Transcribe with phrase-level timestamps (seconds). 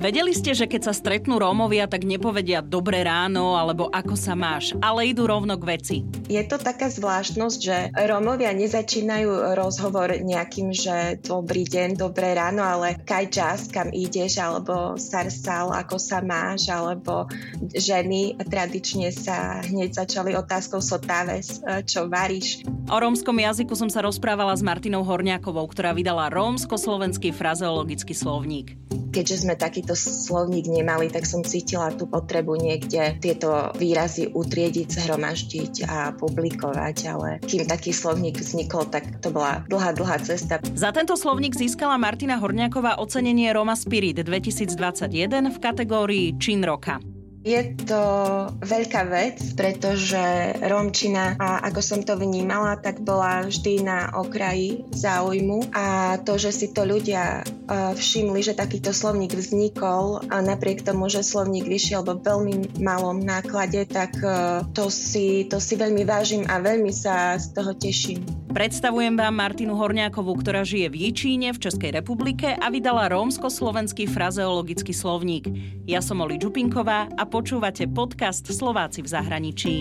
[0.00, 4.72] Vedeli ste, že keď sa stretnú Rómovia, tak nepovedia dobré ráno alebo ako sa máš,
[4.80, 5.96] ale idú rovno k veci.
[6.24, 12.96] Je to taká zvláštnosť, že Rómovia nezačínajú rozhovor nejakým, že dobrý deň, dobré ráno, ale
[13.04, 17.28] kaj čas, kam ideš, alebo sarsal, ako sa máš, alebo
[17.68, 22.64] ženy tradične sa hneď začali otázkou sotáves, čo varíš.
[22.88, 29.42] O rómskom jazyku som sa rozprávala s Martinou Horniakovou, ktorá vydala rómsko-slovenský frazeologický slovník keďže
[29.42, 36.14] sme takýto slovník nemali, tak som cítila tú potrebu niekde tieto výrazy utriediť, zhromaždiť a
[36.14, 40.62] publikovať, ale kým taký slovník vznikol, tak to bola dlhá, dlhá cesta.
[40.76, 47.09] Za tento slovník získala Martina Horňáková ocenenie Roma Spirit 2021 v kategórii Čin roka.
[47.40, 48.02] Je to
[48.60, 50.20] veľká vec, pretože
[50.60, 56.52] Romčina, a ako som to vnímala, tak bola vždy na okraji záujmu a to, že
[56.52, 57.40] si to ľudia
[57.70, 63.88] všimli, že takýto slovník vznikol a napriek tomu, že slovník vyšiel vo veľmi malom náklade,
[63.88, 64.12] tak
[64.76, 68.20] to si, to si veľmi vážim a veľmi sa z toho teším.
[68.50, 74.90] Predstavujem vám Martinu Horňákovú, ktorá žije v Jičíne v Českej republike a vydala rómsko-slovenský frazeologický
[74.90, 75.46] slovník.
[75.86, 79.74] Ja som Oli Čupinková a počúvate podcast Slováci v zahraničí.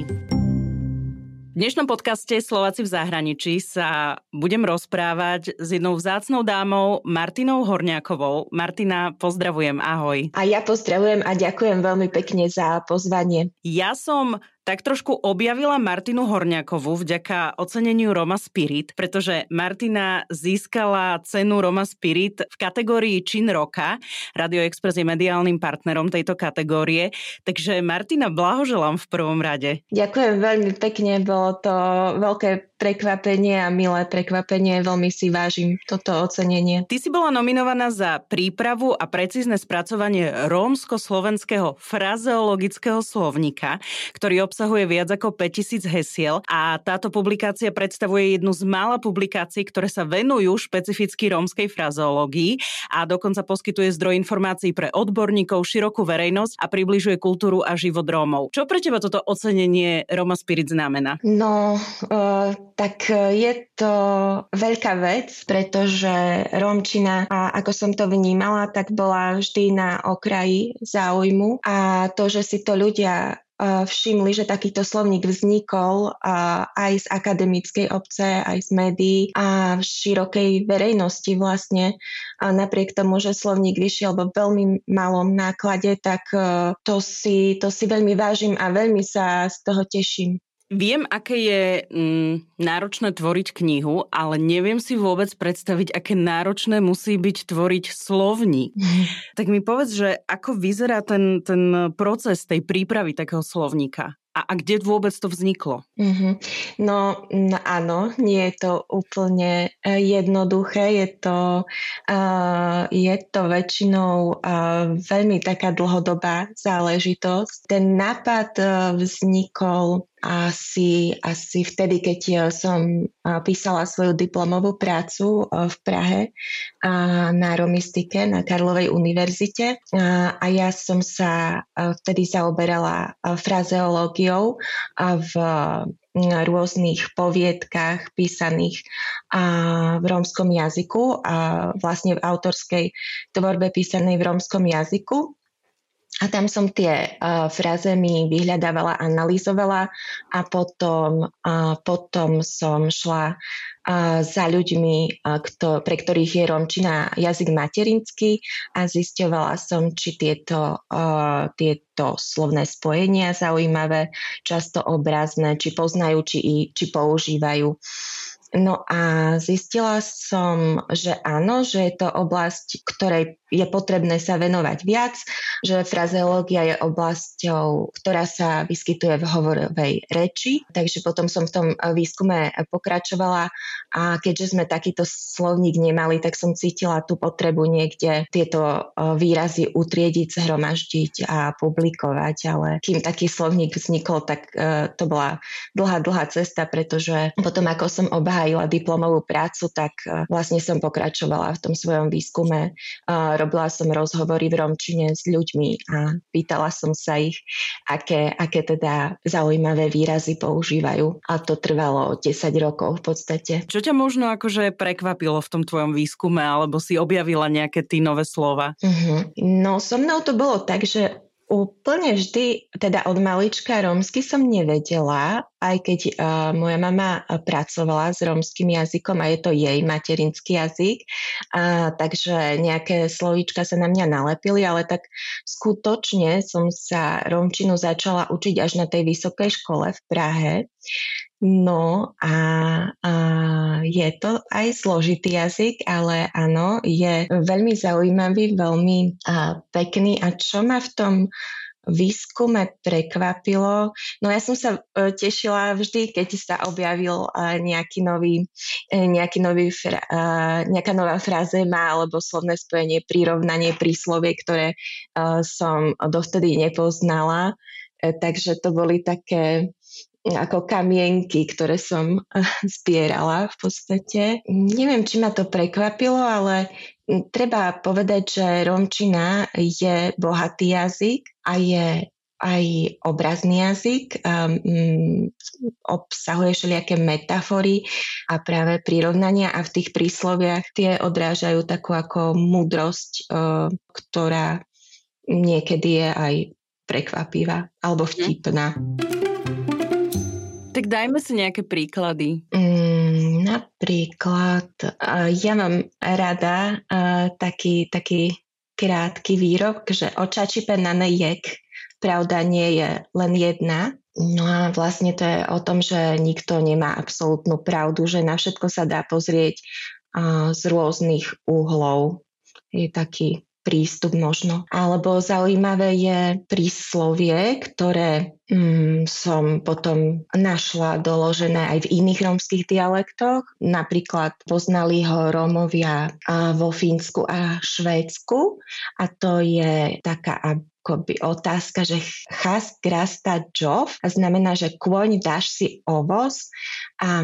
[1.49, 8.53] V dnešnom podcaste Slováci v zahraničí sa budem rozprávať s jednou vzácnou dámou Martinou Horňákovou.
[8.53, 10.29] Martina, pozdravujem, ahoj.
[10.37, 13.49] A ja pozdravujem a ďakujem veľmi pekne za pozvanie.
[13.65, 14.37] Ja som
[14.69, 22.45] tak trošku objavila Martinu Horňakovú vďaka oceneniu Roma Spirit, pretože Martina získala cenu Roma Spirit
[22.45, 23.97] v kategórii Čin roka.
[24.37, 27.09] Radio Express je mediálnym partnerom tejto kategórie.
[27.49, 29.81] Takže Martina, blahoželám v prvom rade.
[29.89, 31.73] Ďakujem veľmi pekne, bolo to
[32.21, 34.85] veľké prekvapenie a milé prekvapenie.
[34.85, 36.87] Veľmi si vážim toto ocenenie.
[36.87, 43.83] Ty si bola nominovaná za prípravu a precízne spracovanie rómsko-slovenského frazeologického slovníka,
[44.15, 49.87] ktorý obsahuje viac ako 5000 hesiel a táto publikácia predstavuje jednu z mála publikácií, ktoré
[49.87, 52.59] sa venujú špecificky rómskej frazeológii
[52.91, 58.49] a dokonca poskytuje zdroj informácií pre odborníkov, širokú verejnosť a približuje kultúru a život Rómov.
[58.49, 61.21] Čo pre teba toto ocenenie Roma Spirit znamená?
[61.21, 63.93] No, uh, tak je to
[64.49, 71.61] veľká vec, pretože Romčina, a ako som to vnímala, tak bola vždy na okraji záujmu
[71.61, 76.15] a to, že si to ľudia všimli, že takýto slovník vznikol
[76.73, 81.99] aj z akademickej obce, aj z médií a v širokej verejnosti vlastne.
[82.39, 87.67] A napriek tomu, že slovník vyšiel vo veľmi malom náklade, tak e, to si, to
[87.67, 90.39] si veľmi vážim a veľmi sa z toho teším.
[90.69, 97.17] Viem, aké je mm, náročné tvoriť knihu, ale neviem si vôbec predstaviť, aké náročné musí
[97.17, 98.77] byť tvoriť slovník.
[99.37, 104.19] Tak mi povedz, že ako vyzerá ten, ten proces tej prípravy takého slovníka?
[104.39, 105.81] A, a kde vôbec to vzniklo?
[105.97, 106.33] Mm-hmm.
[106.85, 114.37] No, no áno, nie je to úplne e, jednoduché, je to, uh, je to väčšinou
[114.37, 117.73] uh, veľmi taká dlhodobá záležitosť.
[117.73, 123.07] Ten nápad uh, vznikol asi, asi vtedy, keď ja som
[123.47, 126.21] písala svoju diplomovú prácu v Prahe
[127.31, 129.79] na romistike na Karlovej univerzite
[130.39, 134.59] a ja som sa vtedy zaoberala frazeológiou
[134.99, 135.33] v
[136.19, 138.83] rôznych poviedkach písaných
[139.99, 142.85] v rómskom jazyku a vlastne v autorskej
[143.31, 145.38] tvorbe písanej v rómskom jazyku.
[146.19, 149.87] A tam som tie uh, frazemy vyhľadávala, analyzovala
[150.35, 157.07] a potom, uh, potom som šla uh, za ľuďmi, uh, kto, pre ktorých je romčina
[157.15, 158.43] jazyk materinský
[158.75, 164.11] a zisťovala som, či tieto, uh, tieto slovné spojenia zaujímavé,
[164.43, 166.39] často obrazné, či poznajú, či,
[166.75, 167.79] či používajú.
[168.59, 174.77] No a zistila som, že áno, že je to oblasť, ktorej je potrebné sa venovať
[174.85, 175.15] viac,
[175.65, 181.67] že frazeológia je oblasťou, ktorá sa vyskytuje v hovorovej reči, takže potom som v tom
[181.73, 183.49] výskume pokračovala
[183.95, 188.81] a keďže sme takýto slovník nemali, tak som cítila tú potrebu niekde tieto e,
[189.17, 195.41] výrazy utriediť, zhromaždiť a publikovať, ale kým taký slovník vznikol, tak e, to bola
[195.73, 199.93] dlhá, dlhá cesta, pretože potom ako som obhájila hájila diplomovú prácu, tak
[200.25, 202.73] vlastne som pokračovala v tom svojom výskume.
[203.39, 207.39] Robila som rozhovory v Romčine s ľuďmi a pýtala som sa ich,
[207.87, 211.23] aké, aké teda zaujímavé výrazy používajú.
[211.23, 213.53] A to trvalo 10 rokov v podstate.
[213.71, 218.27] Čo ťa možno akože prekvapilo v tom tvojom výskume, alebo si objavila nejaké ty nové
[218.27, 218.75] slova?
[218.83, 219.31] Uh-huh.
[219.39, 225.49] No so mnou to bolo tak, že Úplne vždy, teda od malička rómsky som nevedela,
[225.57, 226.13] aj keď uh,
[226.53, 231.09] moja mama pracovala s rómskym jazykom a je to jej materinský jazyk,
[231.57, 235.09] uh, takže nejaké slovíčka sa na mňa nalepili, ale tak
[235.41, 240.53] skutočne som sa rómčinu začala učiť až na tej vysokej škole v Prahe.
[241.39, 242.35] No a,
[242.99, 243.13] a
[243.87, 250.19] je to aj zložitý jazyk, ale áno, je veľmi zaujímavý, veľmi a, pekný.
[250.19, 251.13] A čo ma v tom
[251.89, 253.91] výskume prekvapilo.
[254.21, 258.45] No ja som sa e, tešila vždy, keď sa objavil e, nejaký nový,
[258.93, 259.73] e, nejaký nový
[260.69, 264.67] nejaká nová frázema alebo slovné spojenie, prirovnanie, príslovie, ktoré
[265.45, 267.55] som dovtedy nepoznala.
[267.99, 269.71] Takže to boli také
[270.35, 274.23] ako kamienky, ktoré som eh, zbierala v podstate.
[274.49, 276.69] Neviem, či ma to prekvapilo, ale
[277.33, 281.87] treba povedať, že Romčina je bohatý jazyk a je
[282.39, 282.63] aj
[283.03, 285.27] obrazný jazyk, um,
[285.83, 287.83] obsahuje všelijaké metafory
[288.31, 294.63] a práve prirovnania a v tých prísloviach tie odrážajú takú ako múdrosť, uh, ktorá
[295.27, 296.35] niekedy je aj
[296.87, 298.73] prekvapivá alebo vtipná.
[298.73, 299.28] Mm.
[300.79, 302.47] Tak dajme si nejaké príklady.
[302.55, 308.31] Mm, napríklad, uh, ja mám rada uh, taký, taký
[308.79, 311.59] krátky výrok, že očačipe na nejek,
[311.99, 313.99] pravda nie je len jedna.
[314.15, 318.71] No a vlastne to je o tom, že nikto nemá absolútnu pravdu, že na všetko
[318.71, 319.59] sa dá pozrieť
[320.15, 322.23] uh, z rôznych uhlov.
[322.71, 324.65] Je taký prístup možno.
[324.73, 326.19] Alebo zaujímavé je
[326.49, 333.45] príslovie, ktoré mm, som potom našla doložené aj v iných rómskych dialektoch.
[333.61, 336.17] Napríklad poznali ho Rómovia
[336.57, 338.57] vo Fínsku a Švédsku
[338.97, 342.01] a to je taká akoby otázka, že
[342.33, 346.49] chas grasta jov a znamená, že kôň dáš si ovoz
[346.97, 347.21] a,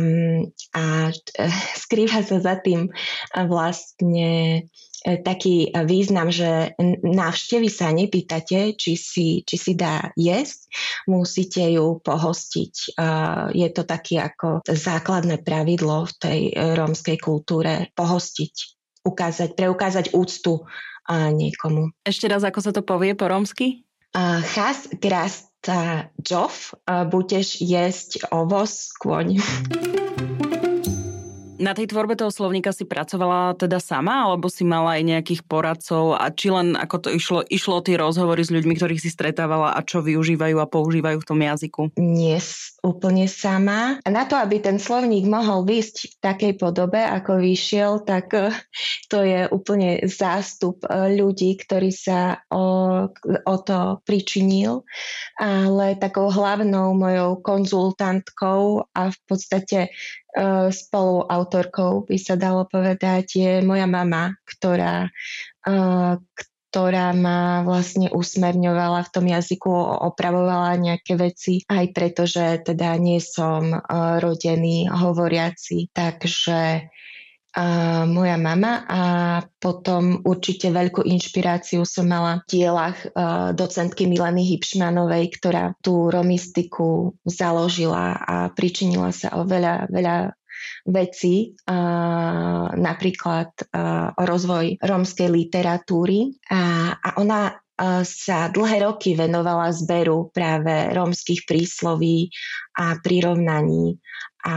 [0.78, 1.10] a
[1.90, 2.94] skrýva sa za tým
[3.34, 4.62] vlastne
[4.95, 6.74] E, taký význam, že
[7.06, 10.66] návštevy sa nepýtate, či si, či si dá jesť,
[11.06, 12.98] musíte ju pohostiť.
[13.54, 18.54] Je to taký ako základné pravidlo v tej rómskej kultúre pohostiť,
[19.06, 20.66] ukázať, preukázať úctu
[21.14, 21.94] niekomu.
[22.02, 23.86] Ešte raz, ako sa to povie po rómsky?
[24.56, 26.74] Chas grasta džov,
[27.14, 29.38] budeš jesť ovoz kôň.
[31.66, 36.14] Na tej tvorbe toho slovníka si pracovala teda sama, alebo si mala aj nejakých poradcov
[36.14, 39.82] a či len ako to išlo, išlo tie rozhovory s ľuďmi, ktorých si stretávala a
[39.82, 41.82] čo využívajú a používajú v tom jazyku?
[41.98, 42.38] Nie
[42.86, 43.98] úplne sama.
[44.06, 48.54] A na to, aby ten slovník mohol vysť v takej podobe, ako vyšiel, tak eh,
[49.10, 53.10] to je úplne zástup eh, ľudí, ktorí sa o,
[53.42, 54.86] o to pričinil.
[55.42, 59.90] Ale takou hlavnou mojou konzultantkou a v podstate
[60.70, 65.08] spoluautorkou, by sa dalo povedať, je moja mama, ktorá,
[65.64, 66.20] uh,
[66.70, 69.72] ktorá ma vlastne usmerňovala v tom jazyku,
[70.12, 76.92] opravovala nejaké veci, aj preto, že teda nie som uh, rodený hovoriaci, takže
[78.12, 79.02] moja mama a
[79.64, 83.00] potom určite veľkú inšpiráciu som mala v dielach
[83.56, 90.36] docentky Mileny Hipšmanovej, ktorá tú romistiku založila a pričinila sa o veľa, veľa
[90.86, 91.56] veci,
[92.76, 93.50] napríklad
[94.20, 96.36] o rozvoj rómskej literatúry.
[96.52, 97.56] A ona
[98.04, 102.32] sa dlhé roky venovala zberu práve rómskych prísloví
[102.76, 104.00] a prirovnaní.
[104.46, 104.56] A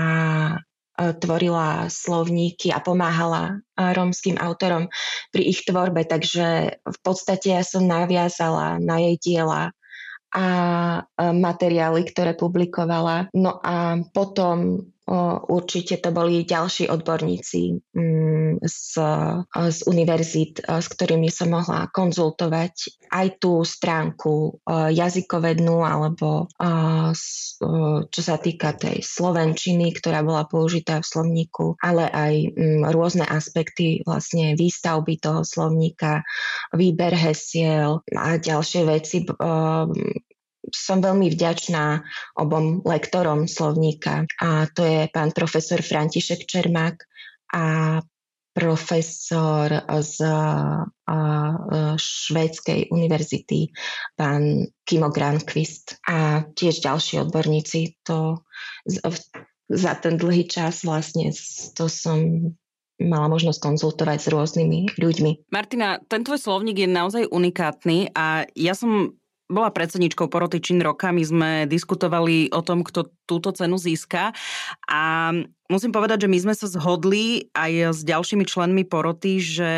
[0.99, 4.91] tvorila slovníky a pomáhala rómskym autorom
[5.31, 9.71] pri ich tvorbe, takže v podstate ja som naviazala na jej diela
[10.29, 10.47] a
[11.17, 13.31] materiály, ktoré publikovala.
[13.33, 14.85] No a potom
[15.49, 18.93] Určite to boli ďalší odborníci mm, z,
[19.49, 26.53] z univerzít, s ktorými som mohla konzultovať aj tú stránku jazykovednú alebo
[28.09, 34.05] čo sa týka tej slovenčiny, ktorá bola použitá v slovníku, ale aj mm, rôzne aspekty
[34.05, 36.21] vlastne výstavby toho slovníka,
[36.77, 39.25] výber hesiel a ďalšie veci
[40.75, 42.03] som veľmi vďačná
[42.39, 46.97] obom lektorom slovníka a to je pán profesor František Čermák
[47.55, 47.99] a
[48.59, 49.71] profesor
[50.03, 50.17] z
[51.95, 53.71] švédskej univerzity,
[54.19, 58.03] pán Kimo Granqvist a tiež ďalší odborníci.
[58.11, 58.43] To
[59.69, 61.31] za ten dlhý čas vlastne
[61.79, 62.51] to som
[62.99, 65.55] mala možnosť konzultovať s rôznymi ľuďmi.
[65.55, 69.15] Martina, ten tvoj slovník je naozaj unikátny a ja som
[69.49, 74.37] bola predsedničkou poroty Čin roka, my sme diskutovali o tom, kto túto cenu získa.
[74.89, 75.33] A
[75.73, 79.73] musím povedať, že my sme sa zhodli aj s ďalšími členmi poroty, že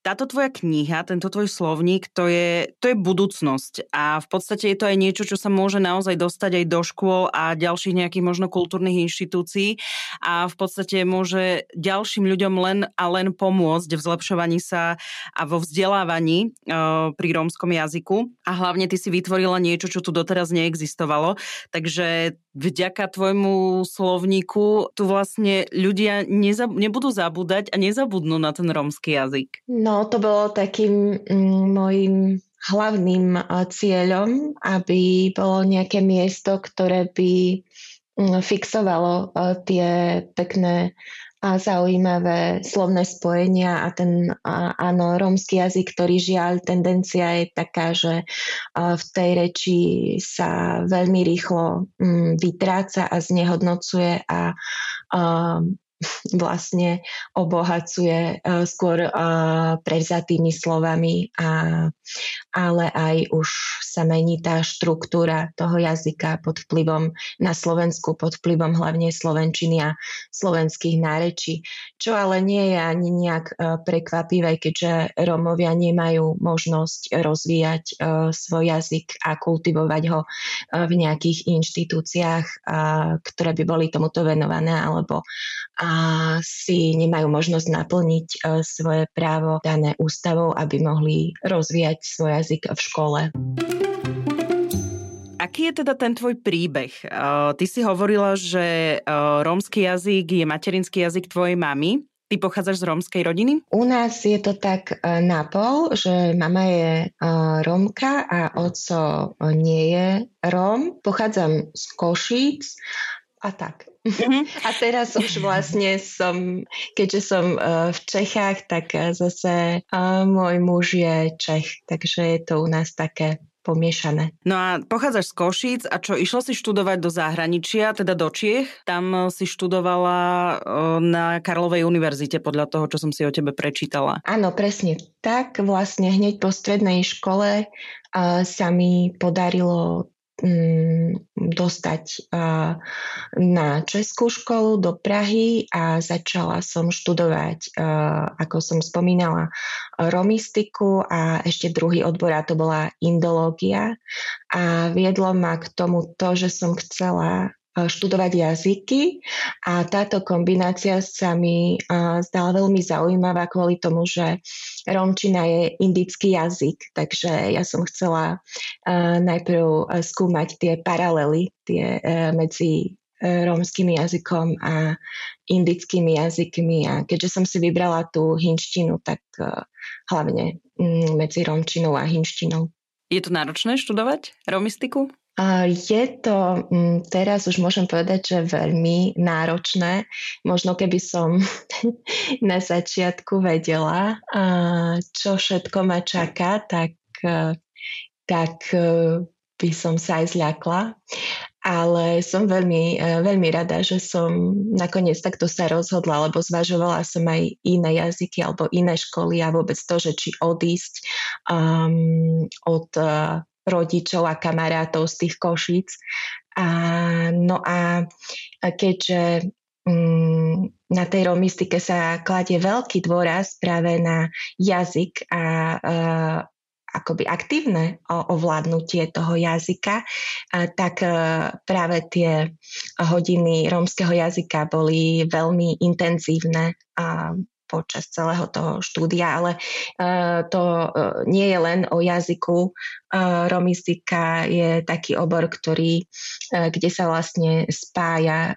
[0.00, 3.92] táto tvoja kniha, tento tvoj slovník, to je, to je budúcnosť.
[3.92, 7.22] A v podstate je to aj niečo, čo sa môže naozaj dostať aj do škôl
[7.36, 9.76] a ďalších nejakých možno kultúrnych inštitúcií.
[10.24, 14.96] A v podstate môže ďalším ľuďom len a len pomôcť v zlepšovaní sa
[15.36, 16.76] a vo vzdelávaní e,
[17.12, 18.32] pri rómskom jazyku.
[18.48, 21.36] A hlavne ty si vytvorila niečo, čo tu doteraz neexistovalo,
[21.68, 29.14] takže vďaka tvojmu slovníku tu vlastne ľudia nezab- nebudú zabúdať a nezabudnú na ten rómsky
[29.14, 29.62] jazyk.
[29.70, 33.38] No to bolo takým mm, hlavným
[33.70, 37.62] cieľom, aby bolo nejaké miesto, ktoré by
[38.18, 39.32] mm, fixovalo
[39.64, 40.92] tie pekné
[41.40, 44.28] a zaujímavé slovné spojenia a ten
[44.76, 48.28] áno, rómsky jazyk, ktorý žiaľ, tendencia je taká, že
[48.76, 49.78] v tej reči
[50.20, 54.52] sa veľmi rýchlo mm, vytráca a znehodnocuje a
[56.32, 57.04] vlastne
[57.36, 61.88] obohacuje uh, skôr uh, prevzatými slovami, a,
[62.56, 63.48] ale aj už
[63.84, 69.92] sa mení tá štruktúra toho jazyka pod vplyvom na Slovensku, pod vplyvom hlavne slovenčiny a
[70.32, 71.60] slovenských nárečí,
[72.00, 77.84] čo ale nie je ani nejak uh, prekvapivé, keďže Rómovia nemajú možnosť rozvíjať
[78.30, 80.20] svoj jazyk a kultivovať ho
[80.72, 82.46] v nejakých inštitúciách,
[83.22, 85.22] ktoré by boli tomuto venované alebo
[85.80, 85.89] a
[86.40, 92.80] si nemajú možnosť naplniť e, svoje právo dané ústavou, aby mohli rozvíjať svoj jazyk v
[92.80, 93.20] škole.
[95.40, 96.92] Aký je teda ten tvoj príbeh?
[97.02, 97.06] E,
[97.56, 102.04] ty si hovorila, že e, rómsky jazyk je materinský jazyk tvojej mamy.
[102.30, 103.66] Ty pochádzaš z rómskej rodiny?
[103.74, 106.94] U nás je to tak napol, že mama je
[107.66, 110.08] rómka a oco nie je
[110.46, 111.02] róm.
[111.02, 112.78] Pochádzam z Košíc
[113.42, 113.89] a tak.
[114.00, 114.42] Mm-hmm.
[114.64, 116.64] A teraz už vlastne som,
[116.96, 122.38] keďže som uh, v Čechách, tak uh, zase uh, môj muž je Čech, takže je
[122.40, 124.32] to u nás také pomiešané.
[124.48, 128.88] No a pochádzaš z Košíc a čo, išla si študovať do zahraničia, teda do Čiech?
[128.88, 130.18] Tam si študovala
[131.04, 134.24] na Karlovej univerzite podľa toho, čo som si o tebe prečítala.
[134.24, 135.60] Áno, presne tak.
[135.60, 137.68] Vlastne hneď po strednej škole
[138.48, 140.08] sa mi podarilo
[141.36, 142.32] dostať
[143.36, 147.76] na Českú školu do Prahy a začala som študovať,
[148.40, 149.52] ako som spomínala,
[150.00, 154.00] romistiku a ešte druhý odbor a to bola indológia.
[154.48, 159.22] A viedlo ma k tomu to, že som chcela študovať jazyky
[159.62, 161.86] a táto kombinácia sa mi e,
[162.26, 164.42] zdala veľmi zaujímavá kvôli tomu, že
[164.90, 168.42] romčina je indický jazyk, takže ja som chcela
[168.82, 172.02] e, najprv skúmať tie paralely tie
[172.34, 174.96] medzi rómským jazykom a
[175.44, 179.20] indickými jazykmi a keďže som si vybrala tú hinštinu, tak
[180.08, 182.72] hlavne mm, medzi romčinou a hinštinou.
[183.12, 185.12] Je to náročné študovať romistiku?
[185.72, 190.04] Je to mm, teraz už môžem povedať, že veľmi náročné.
[190.44, 191.40] Možno keby som
[192.50, 194.20] na začiatku vedela,
[195.16, 197.00] čo všetko ma čaká, tak,
[198.28, 199.24] tak e,
[199.56, 200.92] by som sa aj zľakla.
[201.60, 207.24] Ale som veľmi, e, veľmi rada, že som nakoniec takto sa rozhodla, lebo zvažovala som
[207.28, 211.04] aj iné jazyky alebo iné školy a vôbec to, že či odísť
[211.52, 215.88] um, od uh, rodičov a kamarátov z tých Košíc.
[216.56, 216.66] A,
[217.32, 218.04] no a
[218.60, 219.48] keďže
[219.86, 225.42] um, na tej romistike sa kladie veľký dôraz práve na jazyk a
[225.78, 226.38] uh,
[226.90, 230.02] akoby aktívne ovládnutie toho jazyka,
[230.74, 231.10] tak e,
[231.62, 232.50] práve tie
[232.98, 236.74] hodiny rómskeho jazyka boli veľmi intenzívne
[237.70, 239.54] počas celého toho štúdia, ale
[240.02, 242.74] uh, to uh, nie je len o jazyku.
[243.10, 246.02] Uh, romistika je taký obor, ktorý,
[246.50, 248.54] kde sa vlastne spája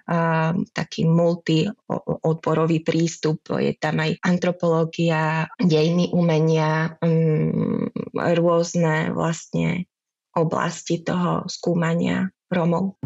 [0.70, 3.42] taký multiodborový prístup.
[3.58, 9.90] Je tam aj antropológia, dejiny umenia, um, rôzne vlastne
[10.38, 12.98] oblasti toho skúmania Romov.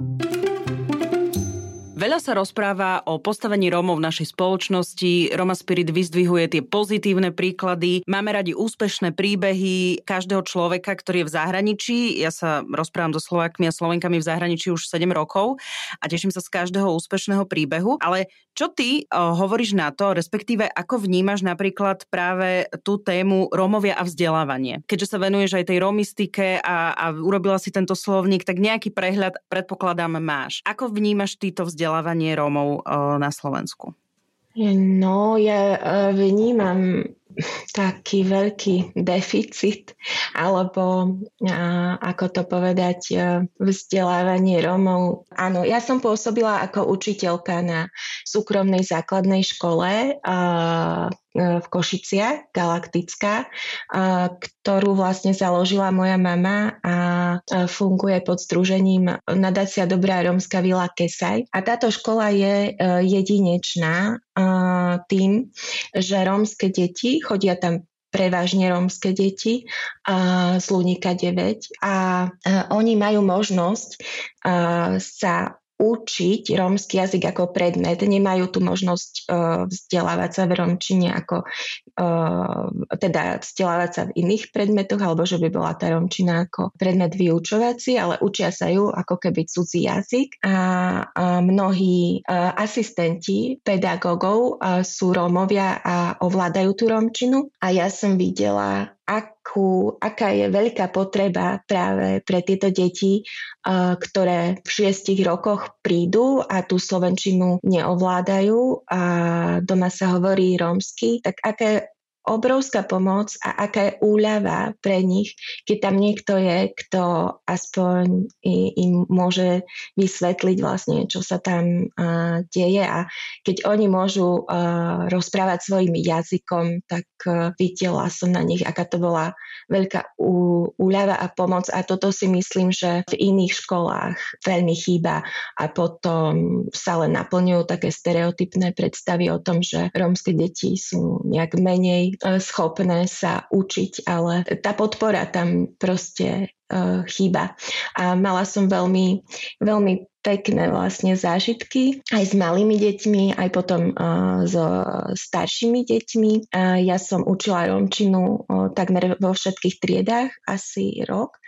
[1.98, 5.34] Veľa sa rozpráva o postavení Rómov v našej spoločnosti.
[5.34, 8.06] Roma Spirit vyzdvihuje tie pozitívne príklady.
[8.06, 11.98] Máme radi úspešné príbehy každého človeka, ktorý je v zahraničí.
[12.22, 15.58] Ja sa rozprávam so Slovákmi a Slovenkami v zahraničí už 7 rokov
[15.98, 17.98] a teším sa z každého úspešného príbehu.
[17.98, 23.98] Ale čo ty o, hovoríš na to, respektíve ako vnímaš napríklad práve tú tému Rómovia
[23.98, 24.86] a vzdelávanie?
[24.86, 29.34] Keďže sa venuješ aj tej romistike a, a urobila si tento slovník, tak nejaký prehľad
[29.50, 30.62] predpokladám máš.
[30.62, 31.87] Ako vnímaš týto vzdelávanie?
[31.88, 33.96] Vzdelávanie Rómov eh, na Slovensku?
[35.00, 37.00] No, ja eh, vnímam
[37.78, 39.94] taký veľký deficit,
[40.34, 41.16] alebo
[42.02, 43.16] ako to povedať, e,
[43.62, 45.30] vzdelávanie Rómov.
[45.34, 47.80] Áno, ja som pôsobila ako učiteľka na
[48.26, 50.12] súkromnej základnej škole e,
[51.38, 53.46] v Košiciach, Galaktická,
[54.42, 56.94] ktorú vlastne založila moja mama a
[57.70, 61.46] funguje pod združením Nadácia Dobrá rómska Vila Kesaj.
[61.54, 64.18] A táto škola je e, jedinečná
[64.96, 65.52] tým,
[65.92, 69.68] že rómske deti chodia tam prevažne rómske deti
[70.08, 71.94] a, z Lunika 9 a, a
[72.72, 74.00] oni majú možnosť a,
[74.96, 78.02] sa učiť rómsky jazyk ako predmet.
[78.02, 82.66] Nemajú tu možnosť uh, vzdelávať sa v rómčine ako uh,
[82.98, 87.94] teda vzdelávať sa v iných predmetoch alebo že by bola tá rómčina ako predmet vyučovací,
[87.94, 91.06] ale učia sa ju ako keby cudzí jazyk a,
[91.38, 99.96] mnohí uh, asistenti pedagógov sú Rómovia a ovládajú tú rómčinu a ja som videla akú,
[99.96, 103.24] aká je veľká potreba práve pre tieto deti,
[103.96, 108.84] ktoré v šiestich rokoch prídu a tú slovenčinu neovládajú.
[108.92, 109.00] A
[109.64, 111.88] doma sa hovorí rómsky, tak aké
[112.28, 117.02] obrovská pomoc a aká je úľava pre nich, keď tam niekto je, kto
[117.48, 118.28] aspoň
[118.76, 119.64] im môže
[119.96, 122.84] vysvetliť vlastne, čo sa tam uh, deje.
[122.84, 123.08] A
[123.42, 129.00] keď oni môžu uh, rozprávať svojim jazykom, tak uh, videla som na nich, aká to
[129.00, 129.32] bola
[129.72, 130.16] veľká
[130.76, 131.68] úľava a pomoc.
[131.72, 135.24] A toto si myslím, že v iných školách veľmi chýba.
[135.56, 141.56] A potom sa len naplňujú také stereotypné predstavy o tom, že rómske deti sú nejak
[141.60, 147.56] menej schopné sa učiť, ale tá podpora tam proste uh, chýba.
[147.96, 149.24] A mala som veľmi,
[149.62, 154.84] veľmi pekné vlastne zážitky aj s malými deťmi, aj potom uh, so
[155.16, 156.32] staršími deťmi.
[156.52, 161.40] Uh, ja som učila romčinu uh, takmer vo všetkých triedách asi rok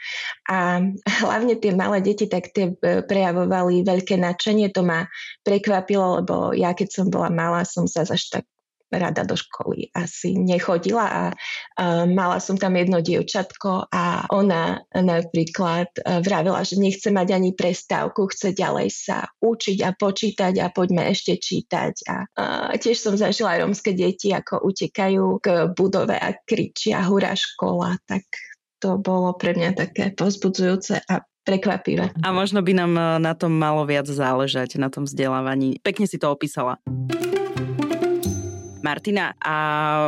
[0.49, 4.73] a hlavne tie malé deti tak tie prejavovali veľké nadšenie.
[4.73, 5.05] To ma
[5.45, 8.45] prekvapilo, lebo ja keď som bola malá, som sa až tak
[8.91, 11.25] rada do školy asi nechodila a,
[11.79, 17.55] a mala som tam jedno dievčatko a ona napríklad e, vravila, že nechce mať ani
[17.55, 21.95] prestávku, chce ďalej sa učiť a počítať a poďme ešte čítať.
[22.11, 27.95] A, a tiež som zažila rómske deti, ako utekajú k budove a kričia hurá škola,
[28.05, 28.27] tak
[28.81, 32.13] to bolo pre mňa také pozbudzujúce a prekvapivé.
[32.25, 35.81] A možno by nám e, na tom malo viac záležať, na tom vzdelávaní.
[35.81, 36.81] Pekne si to opísala.
[38.91, 39.55] Martina, a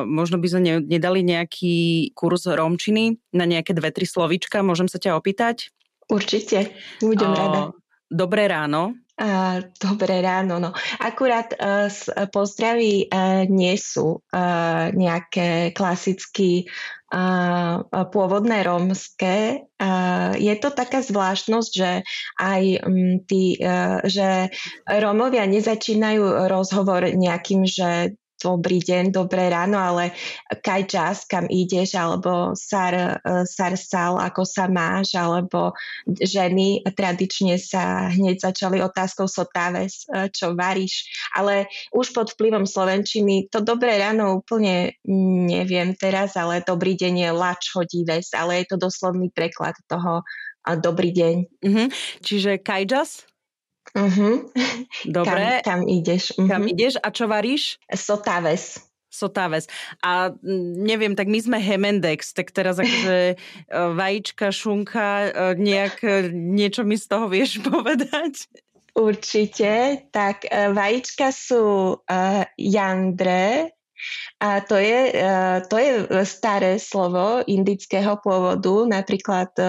[0.02, 4.66] možno by sme nedali nejaký kurz romčiny na nejaké dve, tri slovíčka?
[4.66, 5.70] Môžem sa ťa opýtať?
[6.10, 7.60] Určite, budem o, rada.
[8.10, 8.98] Dobré ráno.
[9.14, 10.58] Uh, dobré ráno.
[10.58, 10.74] No.
[10.98, 11.86] Akurát uh,
[12.34, 16.66] pozdravy uh, nie sú uh, nejaké klasicky
[17.14, 19.62] uh, pôvodné rómske.
[19.78, 22.02] Uh, je to taká zvláštnosť, že
[22.40, 24.50] aj um, tí, uh, že
[24.90, 30.10] Rómovia nezačínajú rozhovor nejakým, že dobrý deň, dobré ráno, ale
[30.50, 35.72] kaj čas, kam ideš, alebo sar, e, sar sal, ako sa máš, alebo
[36.10, 41.06] ženy tradične sa hneď začali otázkou sotáves, e, čo varíš.
[41.38, 44.98] Ale už pod vplyvom Slovenčiny to dobré ráno úplne
[45.46, 47.62] neviem teraz, ale dobrý deň je lač
[48.02, 50.26] ves, ale je to doslovný preklad toho
[50.78, 51.36] dobrý deň.
[51.62, 51.88] Mm-hmm.
[52.22, 53.31] Čiže kajjas?
[53.92, 54.48] Uh-huh.
[55.04, 55.60] Dobre.
[55.60, 56.32] Kam, kam ideš?
[56.36, 56.48] Uh-huh.
[56.48, 57.76] Kam ideš a čo varíš?
[57.92, 58.80] Sotáves.
[59.12, 59.68] Sotáves.
[60.00, 60.32] A
[60.80, 63.36] neviem, tak my sme Hemendex, tak teraz akože e,
[63.92, 68.48] vajíčka, šunka, e, nejak e, niečo mi z toho vieš povedať?
[68.92, 70.04] Určite.
[70.12, 73.72] Tak vajíčka sú uh, jandre,
[74.40, 75.92] a to je, e, to je
[76.26, 79.64] staré slovo indického pôvodu, napríklad e,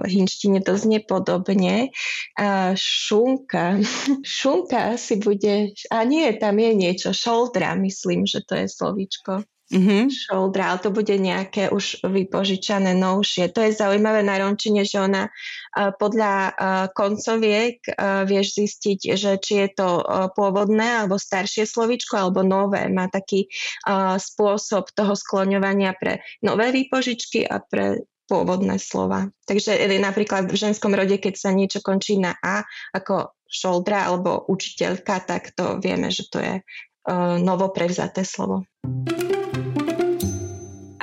[0.00, 1.90] v hinštine to znie podobne.
[2.38, 3.80] A šunka,
[4.38, 9.44] šunka asi bude, a nie, tam je niečo, šoldra, myslím, že to je slovíčko.
[9.72, 10.10] Mm-hmm.
[10.10, 13.50] shoulder, ale to bude nejaké už vypožičané novšie.
[13.52, 16.52] To je zaujímavé na romčine, že ona uh, podľa uh,
[16.94, 19.88] koncoviek uh, vieš zistiť, že či je to
[20.32, 22.86] pôvodné alebo staršie slovíčko alebo nové.
[22.88, 23.48] Má taký
[24.16, 29.30] spôsob toho skloňovania pre nové výpožičky a pre pôvodné slova.
[29.46, 35.22] Takže napríklad v ženskom rode, keď sa niečo končí na A, ako šoldra alebo učiteľka,
[35.22, 36.54] tak to vieme, že to je
[37.40, 38.66] novo prevzaté slovo.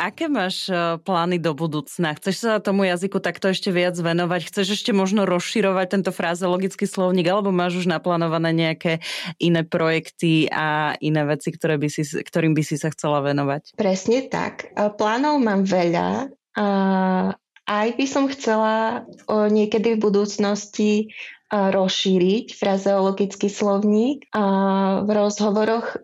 [0.04, 2.12] Aké máš e, plány do budúcna?
[2.20, 4.52] Chceš sa tomu jazyku takto ešte viac venovať?
[4.52, 9.00] Chceš ešte možno rozširovať tento frazeologický slovník, alebo máš už naplánované nejaké
[9.40, 13.80] iné projekty a iné veci, ktoré by si, ktorým by si sa chcela venovať?
[13.80, 14.76] Presne tak.
[14.76, 16.36] Plánov mám veľa.
[17.64, 21.16] Aj by som chcela niekedy v budúcnosti
[21.54, 24.26] rozšíriť frazeologický slovník.
[24.34, 24.44] A
[25.06, 25.98] v rozhovoroch e,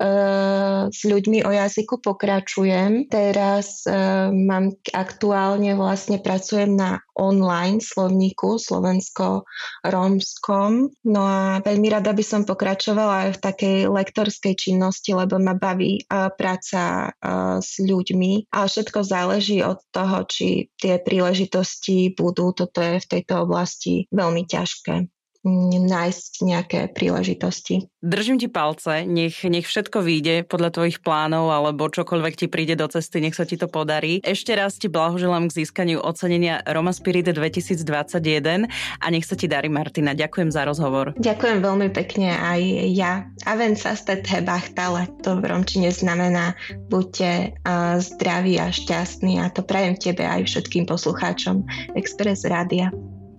[0.93, 3.05] s ľuďmi o jazyku pokračujem.
[3.09, 3.91] Teraz e,
[4.29, 10.93] mám aktuálne vlastne pracujem na online slovníku slovensko-rómskom.
[11.09, 16.05] No a veľmi rada by som pokračovala aj v takej lektorskej činnosti, lebo ma baví
[16.05, 17.09] e, práca
[17.59, 18.45] s ľuďmi.
[18.53, 22.53] A všetko záleží od toho, či tie príležitosti budú.
[22.53, 25.09] Toto je v tejto oblasti veľmi ťažké
[25.47, 27.87] nájsť nejaké príležitosti.
[28.03, 32.87] Držím ti palce, nech, nech všetko vyjde podľa tvojich plánov alebo čokoľvek ti príde do
[32.91, 34.19] cesty, nech sa ti to podarí.
[34.23, 38.67] Ešte raz ti blahoželám k získaniu ocenenia Roma Spirit 2021
[38.99, 40.11] a nech sa ti darí Martina.
[40.11, 41.15] Ďakujem za rozhovor.
[41.19, 43.27] Ďakujem veľmi pekne aj ja.
[43.47, 46.55] Aven sa ste bachtale, to v romčine znamená
[46.91, 51.63] buďte uh, zdraví a šťastní a to prajem tebe aj všetkým poslucháčom
[51.95, 52.91] Express Rádia.